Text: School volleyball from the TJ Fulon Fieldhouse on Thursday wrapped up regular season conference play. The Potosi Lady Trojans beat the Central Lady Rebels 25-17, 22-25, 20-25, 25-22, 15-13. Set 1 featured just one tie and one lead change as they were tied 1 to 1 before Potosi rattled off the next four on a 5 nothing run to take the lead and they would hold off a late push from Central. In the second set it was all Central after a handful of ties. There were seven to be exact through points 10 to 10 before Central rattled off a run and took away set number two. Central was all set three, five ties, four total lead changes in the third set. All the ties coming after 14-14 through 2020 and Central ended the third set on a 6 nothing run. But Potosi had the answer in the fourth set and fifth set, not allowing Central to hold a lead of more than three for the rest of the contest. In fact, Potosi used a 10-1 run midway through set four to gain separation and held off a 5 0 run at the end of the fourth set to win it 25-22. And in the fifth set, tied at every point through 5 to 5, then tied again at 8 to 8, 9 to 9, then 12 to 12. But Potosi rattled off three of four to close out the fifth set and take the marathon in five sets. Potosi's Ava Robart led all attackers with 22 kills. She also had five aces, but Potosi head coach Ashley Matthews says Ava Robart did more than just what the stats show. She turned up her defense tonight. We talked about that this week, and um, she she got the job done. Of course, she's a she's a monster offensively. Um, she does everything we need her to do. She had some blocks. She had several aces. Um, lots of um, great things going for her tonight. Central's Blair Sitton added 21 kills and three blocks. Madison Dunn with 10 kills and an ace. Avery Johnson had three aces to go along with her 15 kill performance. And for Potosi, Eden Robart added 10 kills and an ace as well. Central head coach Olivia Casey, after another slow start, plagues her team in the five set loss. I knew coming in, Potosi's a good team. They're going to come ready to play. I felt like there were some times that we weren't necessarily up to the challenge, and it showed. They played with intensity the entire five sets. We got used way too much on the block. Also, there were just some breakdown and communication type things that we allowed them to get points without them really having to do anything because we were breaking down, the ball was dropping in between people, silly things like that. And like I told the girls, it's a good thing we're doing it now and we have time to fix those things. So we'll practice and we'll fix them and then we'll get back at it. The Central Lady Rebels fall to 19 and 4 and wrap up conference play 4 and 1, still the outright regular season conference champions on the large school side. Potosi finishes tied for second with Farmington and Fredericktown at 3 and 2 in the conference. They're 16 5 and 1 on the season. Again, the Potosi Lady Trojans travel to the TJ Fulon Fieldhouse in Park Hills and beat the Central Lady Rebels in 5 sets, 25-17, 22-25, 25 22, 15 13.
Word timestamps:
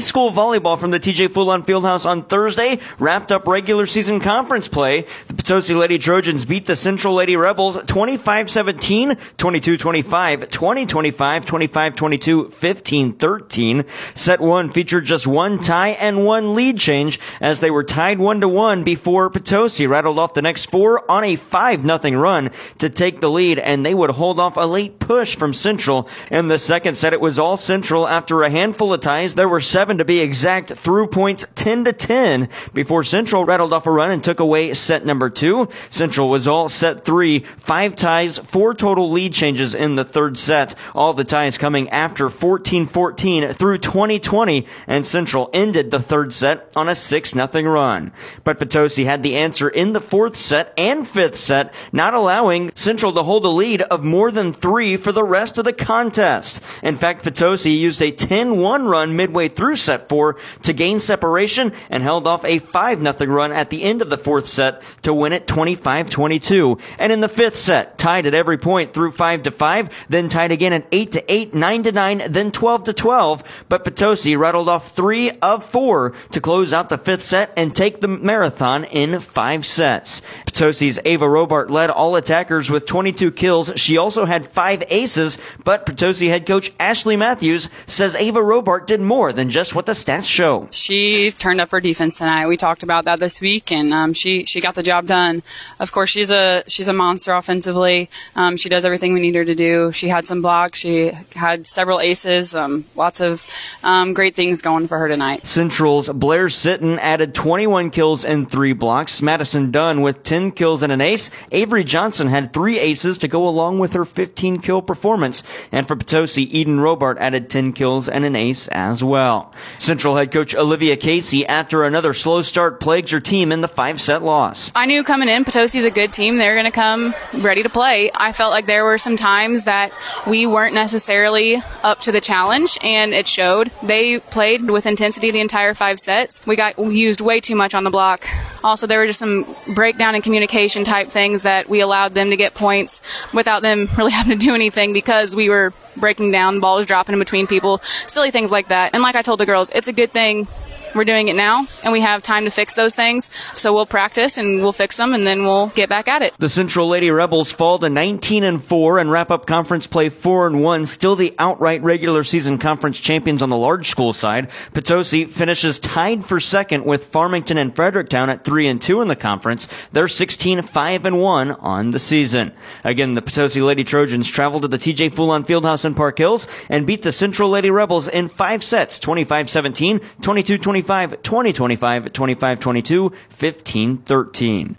School 0.00 0.30
volleyball 0.30 0.78
from 0.78 0.90
the 0.90 1.00
TJ 1.00 1.28
Fulon 1.28 1.64
Fieldhouse 1.64 2.04
on 2.04 2.24
Thursday 2.24 2.80
wrapped 2.98 3.32
up 3.32 3.46
regular 3.46 3.86
season 3.86 4.20
conference 4.20 4.68
play. 4.68 5.06
The 5.28 5.34
Potosi 5.34 5.74
Lady 5.74 5.98
Trojans 5.98 6.44
beat 6.44 6.66
the 6.66 6.76
Central 6.76 7.14
Lady 7.14 7.36
Rebels 7.36 7.76
25-17, 7.78 9.18
22-25, 9.36 10.46
20-25, 10.46 11.44
25-22, 11.44 13.18
15-13. 13.18 13.88
Set 14.14 14.40
1 14.40 14.70
featured 14.70 15.04
just 15.04 15.26
one 15.26 15.58
tie 15.58 15.90
and 15.90 16.24
one 16.26 16.54
lead 16.54 16.78
change 16.78 17.18
as 17.40 17.60
they 17.60 17.70
were 17.70 17.84
tied 17.84 18.18
1 18.18 18.40
to 18.40 18.48
1 18.48 18.84
before 18.84 19.30
Potosi 19.30 19.86
rattled 19.86 20.18
off 20.18 20.34
the 20.34 20.42
next 20.42 20.66
four 20.66 21.10
on 21.10 21.24
a 21.24 21.36
5 21.36 21.84
nothing 21.84 22.16
run 22.16 22.50
to 22.78 22.90
take 22.90 23.20
the 23.20 23.30
lead 23.30 23.58
and 23.58 23.86
they 23.86 23.94
would 23.94 24.10
hold 24.10 24.38
off 24.38 24.56
a 24.56 24.66
late 24.66 24.98
push 24.98 25.34
from 25.34 25.54
Central. 25.54 26.08
In 26.30 26.48
the 26.48 26.58
second 26.58 26.96
set 26.96 27.12
it 27.12 27.20
was 27.20 27.38
all 27.38 27.56
Central 27.56 28.06
after 28.06 28.42
a 28.42 28.50
handful 28.50 28.92
of 28.92 29.00
ties. 29.00 29.34
There 29.34 29.48
were 29.48 29.60
seven 29.60 29.87
to 29.96 30.04
be 30.04 30.20
exact 30.20 30.74
through 30.74 31.06
points 31.06 31.46
10 31.54 31.86
to 31.86 31.94
10 31.94 32.50
before 32.74 33.02
Central 33.02 33.46
rattled 33.46 33.72
off 33.72 33.86
a 33.86 33.90
run 33.90 34.10
and 34.10 34.22
took 34.22 34.40
away 34.40 34.74
set 34.74 35.06
number 35.06 35.30
two. 35.30 35.70
Central 35.88 36.28
was 36.28 36.46
all 36.46 36.68
set 36.68 37.06
three, 37.06 37.38
five 37.38 37.96
ties, 37.96 38.36
four 38.36 38.74
total 38.74 39.10
lead 39.10 39.32
changes 39.32 39.74
in 39.74 39.96
the 39.96 40.04
third 40.04 40.36
set. 40.36 40.74
All 40.94 41.14
the 41.14 41.24
ties 41.24 41.56
coming 41.56 41.88
after 41.88 42.28
14-14 42.28 43.54
through 43.54 43.78
2020 43.78 44.66
and 44.86 45.06
Central 45.06 45.48
ended 45.54 45.90
the 45.90 46.00
third 46.00 46.34
set 46.34 46.70
on 46.76 46.90
a 46.90 46.94
6 46.94 47.34
nothing 47.34 47.66
run. 47.66 48.12
But 48.44 48.58
Potosi 48.58 49.06
had 49.06 49.22
the 49.22 49.36
answer 49.36 49.68
in 49.68 49.94
the 49.94 50.00
fourth 50.00 50.36
set 50.36 50.74
and 50.76 51.08
fifth 51.08 51.36
set, 51.36 51.72
not 51.92 52.12
allowing 52.12 52.72
Central 52.74 53.12
to 53.12 53.22
hold 53.22 53.44
a 53.44 53.48
lead 53.48 53.82
of 53.82 54.04
more 54.04 54.30
than 54.30 54.52
three 54.52 54.96
for 54.96 55.12
the 55.12 55.24
rest 55.24 55.56
of 55.56 55.64
the 55.64 55.72
contest. 55.72 56.62
In 56.82 56.96
fact, 56.96 57.22
Potosi 57.22 57.70
used 57.70 58.02
a 58.02 58.12
10-1 58.12 58.88
run 58.88 59.16
midway 59.16 59.48
through 59.48 59.76
set 59.82 60.08
four 60.08 60.36
to 60.62 60.72
gain 60.72 61.00
separation 61.00 61.72
and 61.90 62.02
held 62.02 62.26
off 62.26 62.44
a 62.44 62.58
5 62.58 63.00
0 63.00 63.32
run 63.32 63.52
at 63.52 63.70
the 63.70 63.82
end 63.82 64.02
of 64.02 64.10
the 64.10 64.18
fourth 64.18 64.48
set 64.48 64.82
to 65.02 65.14
win 65.14 65.32
it 65.32 65.46
25-22. 65.46 66.80
And 66.98 67.12
in 67.12 67.20
the 67.20 67.28
fifth 67.28 67.56
set, 67.56 67.98
tied 67.98 68.26
at 68.26 68.34
every 68.34 68.58
point 68.58 68.94
through 68.94 69.12
5 69.12 69.42
to 69.44 69.50
5, 69.50 70.06
then 70.08 70.28
tied 70.28 70.52
again 70.52 70.72
at 70.72 70.86
8 70.92 71.12
to 71.12 71.32
8, 71.32 71.54
9 71.54 71.82
to 71.84 71.92
9, 71.92 72.22
then 72.28 72.52
12 72.52 72.84
to 72.84 72.92
12. 72.92 73.64
But 73.68 73.84
Potosi 73.84 74.36
rattled 74.36 74.68
off 74.68 74.92
three 74.92 75.30
of 75.42 75.64
four 75.64 76.10
to 76.32 76.40
close 76.40 76.72
out 76.72 76.88
the 76.88 76.98
fifth 76.98 77.24
set 77.24 77.52
and 77.56 77.74
take 77.74 78.00
the 78.00 78.08
marathon 78.08 78.84
in 78.84 79.20
five 79.20 79.64
sets. 79.64 80.22
Potosi's 80.46 80.98
Ava 81.04 81.26
Robart 81.26 81.70
led 81.70 81.90
all 81.90 82.16
attackers 82.16 82.70
with 82.70 82.86
22 82.86 83.30
kills. 83.32 83.72
She 83.76 83.96
also 83.96 84.24
had 84.24 84.46
five 84.46 84.82
aces, 84.88 85.38
but 85.64 85.86
Potosi 85.86 86.28
head 86.28 86.46
coach 86.46 86.72
Ashley 86.80 87.16
Matthews 87.16 87.68
says 87.86 88.14
Ava 88.14 88.40
Robart 88.40 88.86
did 88.86 89.00
more 89.00 89.32
than 89.32 89.50
just 89.50 89.67
what 89.74 89.86
the 89.86 89.92
stats 89.92 90.24
show. 90.24 90.68
She 90.70 91.30
turned 91.30 91.60
up 91.60 91.70
her 91.70 91.80
defense 91.80 92.18
tonight. 92.18 92.46
We 92.46 92.56
talked 92.56 92.82
about 92.82 93.04
that 93.06 93.18
this 93.18 93.40
week, 93.40 93.72
and 93.72 93.92
um, 93.92 94.12
she 94.12 94.44
she 94.44 94.60
got 94.60 94.74
the 94.74 94.82
job 94.82 95.06
done. 95.06 95.42
Of 95.80 95.92
course, 95.92 96.10
she's 96.10 96.30
a 96.30 96.62
she's 96.68 96.88
a 96.88 96.92
monster 96.92 97.32
offensively. 97.32 98.10
Um, 98.36 98.56
she 98.56 98.68
does 98.68 98.84
everything 98.84 99.14
we 99.14 99.20
need 99.20 99.34
her 99.34 99.44
to 99.44 99.54
do. 99.54 99.92
She 99.92 100.08
had 100.08 100.26
some 100.26 100.42
blocks. 100.42 100.78
She 100.78 101.12
had 101.34 101.66
several 101.66 102.00
aces. 102.00 102.54
Um, 102.54 102.84
lots 102.96 103.20
of 103.20 103.46
um, 103.82 104.14
great 104.14 104.34
things 104.34 104.62
going 104.62 104.88
for 104.88 104.98
her 104.98 105.08
tonight. 105.08 105.46
Central's 105.46 106.08
Blair 106.08 106.46
Sitton 106.46 106.98
added 106.98 107.34
21 107.34 107.90
kills 107.90 108.24
and 108.24 108.50
three 108.50 108.72
blocks. 108.72 109.22
Madison 109.22 109.70
Dunn 109.70 110.02
with 110.02 110.22
10 110.24 110.52
kills 110.52 110.82
and 110.82 110.92
an 110.92 111.00
ace. 111.00 111.30
Avery 111.52 111.84
Johnson 111.84 112.28
had 112.28 112.52
three 112.52 112.78
aces 112.78 113.18
to 113.18 113.28
go 113.28 113.46
along 113.46 113.78
with 113.78 113.92
her 113.92 114.04
15 114.04 114.60
kill 114.60 114.82
performance. 114.82 115.42
And 115.72 115.86
for 115.86 115.96
Potosi, 115.96 116.42
Eden 116.56 116.78
Robart 116.78 117.18
added 117.18 117.50
10 117.50 117.72
kills 117.72 118.08
and 118.08 118.24
an 118.24 118.36
ace 118.36 118.68
as 118.68 119.02
well. 119.02 119.52
Central 119.78 120.16
head 120.16 120.32
coach 120.32 120.54
Olivia 120.54 120.96
Casey, 120.96 121.46
after 121.46 121.84
another 121.84 122.14
slow 122.14 122.42
start, 122.42 122.80
plagues 122.80 123.10
her 123.10 123.20
team 123.20 123.52
in 123.52 123.60
the 123.60 123.68
five 123.68 124.00
set 124.00 124.22
loss. 124.22 124.70
I 124.74 124.86
knew 124.86 125.04
coming 125.04 125.28
in, 125.28 125.44
Potosi's 125.44 125.84
a 125.84 125.90
good 125.90 126.12
team. 126.12 126.38
They're 126.38 126.54
going 126.54 126.64
to 126.64 126.70
come 126.70 127.14
ready 127.38 127.62
to 127.62 127.68
play. 127.68 128.10
I 128.14 128.32
felt 128.32 128.50
like 128.50 128.66
there 128.66 128.84
were 128.84 128.98
some 128.98 129.16
times 129.16 129.64
that 129.64 129.92
we 130.26 130.46
weren't 130.46 130.74
necessarily 130.74 131.56
up 131.82 132.00
to 132.00 132.12
the 132.12 132.20
challenge, 132.20 132.78
and 132.82 133.12
it 133.12 133.26
showed. 133.28 133.70
They 133.82 134.18
played 134.18 134.70
with 134.70 134.86
intensity 134.86 135.30
the 135.30 135.40
entire 135.40 135.74
five 135.74 135.98
sets. 135.98 136.46
We 136.46 136.56
got 136.56 136.78
used 136.78 137.20
way 137.20 137.40
too 137.40 137.56
much 137.56 137.74
on 137.74 137.84
the 137.84 137.90
block. 137.90 138.24
Also, 138.64 138.86
there 138.86 138.98
were 138.98 139.06
just 139.06 139.18
some 139.18 139.46
breakdown 139.74 140.14
and 140.14 140.24
communication 140.24 140.84
type 140.84 141.08
things 141.08 141.42
that 141.42 141.68
we 141.68 141.80
allowed 141.80 142.14
them 142.14 142.30
to 142.30 142.36
get 142.36 142.54
points 142.54 143.02
without 143.32 143.62
them 143.62 143.86
really 143.98 144.12
having 144.12 144.38
to 144.38 144.44
do 144.44 144.54
anything 144.54 144.92
because 144.92 145.36
we 145.36 145.48
were 145.48 145.72
breaking 145.96 146.30
down, 146.30 146.56
the 146.56 146.60
ball 146.60 146.76
was 146.76 146.86
dropping 146.86 147.12
in 147.12 147.18
between 147.18 147.46
people, 147.46 147.78
silly 147.78 148.30
things 148.30 148.52
like 148.52 148.68
that. 148.68 148.94
And 148.94 149.02
like 149.02 149.16
I 149.16 149.22
told 149.22 149.40
the 149.40 149.46
girls, 149.46 149.70
it's 149.70 149.88
a 149.88 149.92
good 149.92 150.10
thing 150.10 150.46
we're 150.94 151.04
doing 151.04 151.28
it 151.28 151.36
now 151.36 151.64
and 151.84 151.92
we 151.92 152.00
have 152.00 152.22
time 152.22 152.44
to 152.44 152.50
fix 152.50 152.74
those 152.74 152.94
things. 152.94 153.30
So 153.54 153.72
we'll 153.72 153.86
practice 153.86 154.38
and 154.38 154.60
we'll 154.60 154.72
fix 154.72 154.96
them 154.96 155.12
and 155.12 155.26
then 155.26 155.42
we'll 155.42 155.68
get 155.68 155.88
back 155.88 156.08
at 156.08 156.22
it. 156.22 156.34
The 156.38 156.48
Central 156.48 156.88
Lady 156.88 157.10
Rebels 157.10 157.52
fall 157.52 157.78
to 157.78 157.88
19 157.88 158.44
and 158.44 158.62
4 158.62 158.98
and 158.98 159.10
wrap 159.10 159.30
up 159.30 159.46
conference 159.46 159.86
play 159.86 160.08
4 160.08 160.46
and 160.46 160.62
1, 160.62 160.86
still 160.86 161.16
the 161.16 161.34
outright 161.38 161.82
regular 161.82 162.24
season 162.24 162.58
conference 162.58 162.98
champions 162.98 163.42
on 163.42 163.50
the 163.50 163.56
large 163.56 163.88
school 163.88 164.12
side. 164.12 164.50
Potosi 164.74 165.24
finishes 165.24 165.80
tied 165.80 166.24
for 166.24 166.40
second 166.40 166.84
with 166.84 167.06
Farmington 167.06 167.58
and 167.58 167.74
Fredericktown 167.74 168.30
at 168.30 168.44
3 168.44 168.66
and 168.66 168.82
2 168.82 169.00
in 169.00 169.08
the 169.08 169.16
conference. 169.16 169.68
They're 169.92 170.08
16 170.08 170.62
5 170.62 171.04
and 171.04 171.20
1 171.20 171.50
on 171.52 171.90
the 171.90 171.98
season. 171.98 172.52
Again, 172.84 173.14
the 173.14 173.22
Potosi 173.22 173.60
Lady 173.60 173.84
Trojans 173.84 174.28
travel 174.28 174.60
to 174.60 174.68
the 174.68 174.78
TJ 174.78 175.10
Fulon 175.14 175.46
Fieldhouse 175.46 175.84
in 175.84 175.94
Park 175.94 176.18
Hills 176.18 176.46
and 176.68 176.86
beat 176.86 177.02
the 177.02 177.12
Central 177.12 177.50
Lady 177.50 177.70
Rebels 177.70 178.08
in 178.08 178.28
5 178.28 178.64
sets, 178.64 178.98
25-17, 178.98 180.02
22-25, 180.82 182.12
25 182.12 182.58
22, 182.60 183.12
15 183.30 183.98
13. 184.04 184.76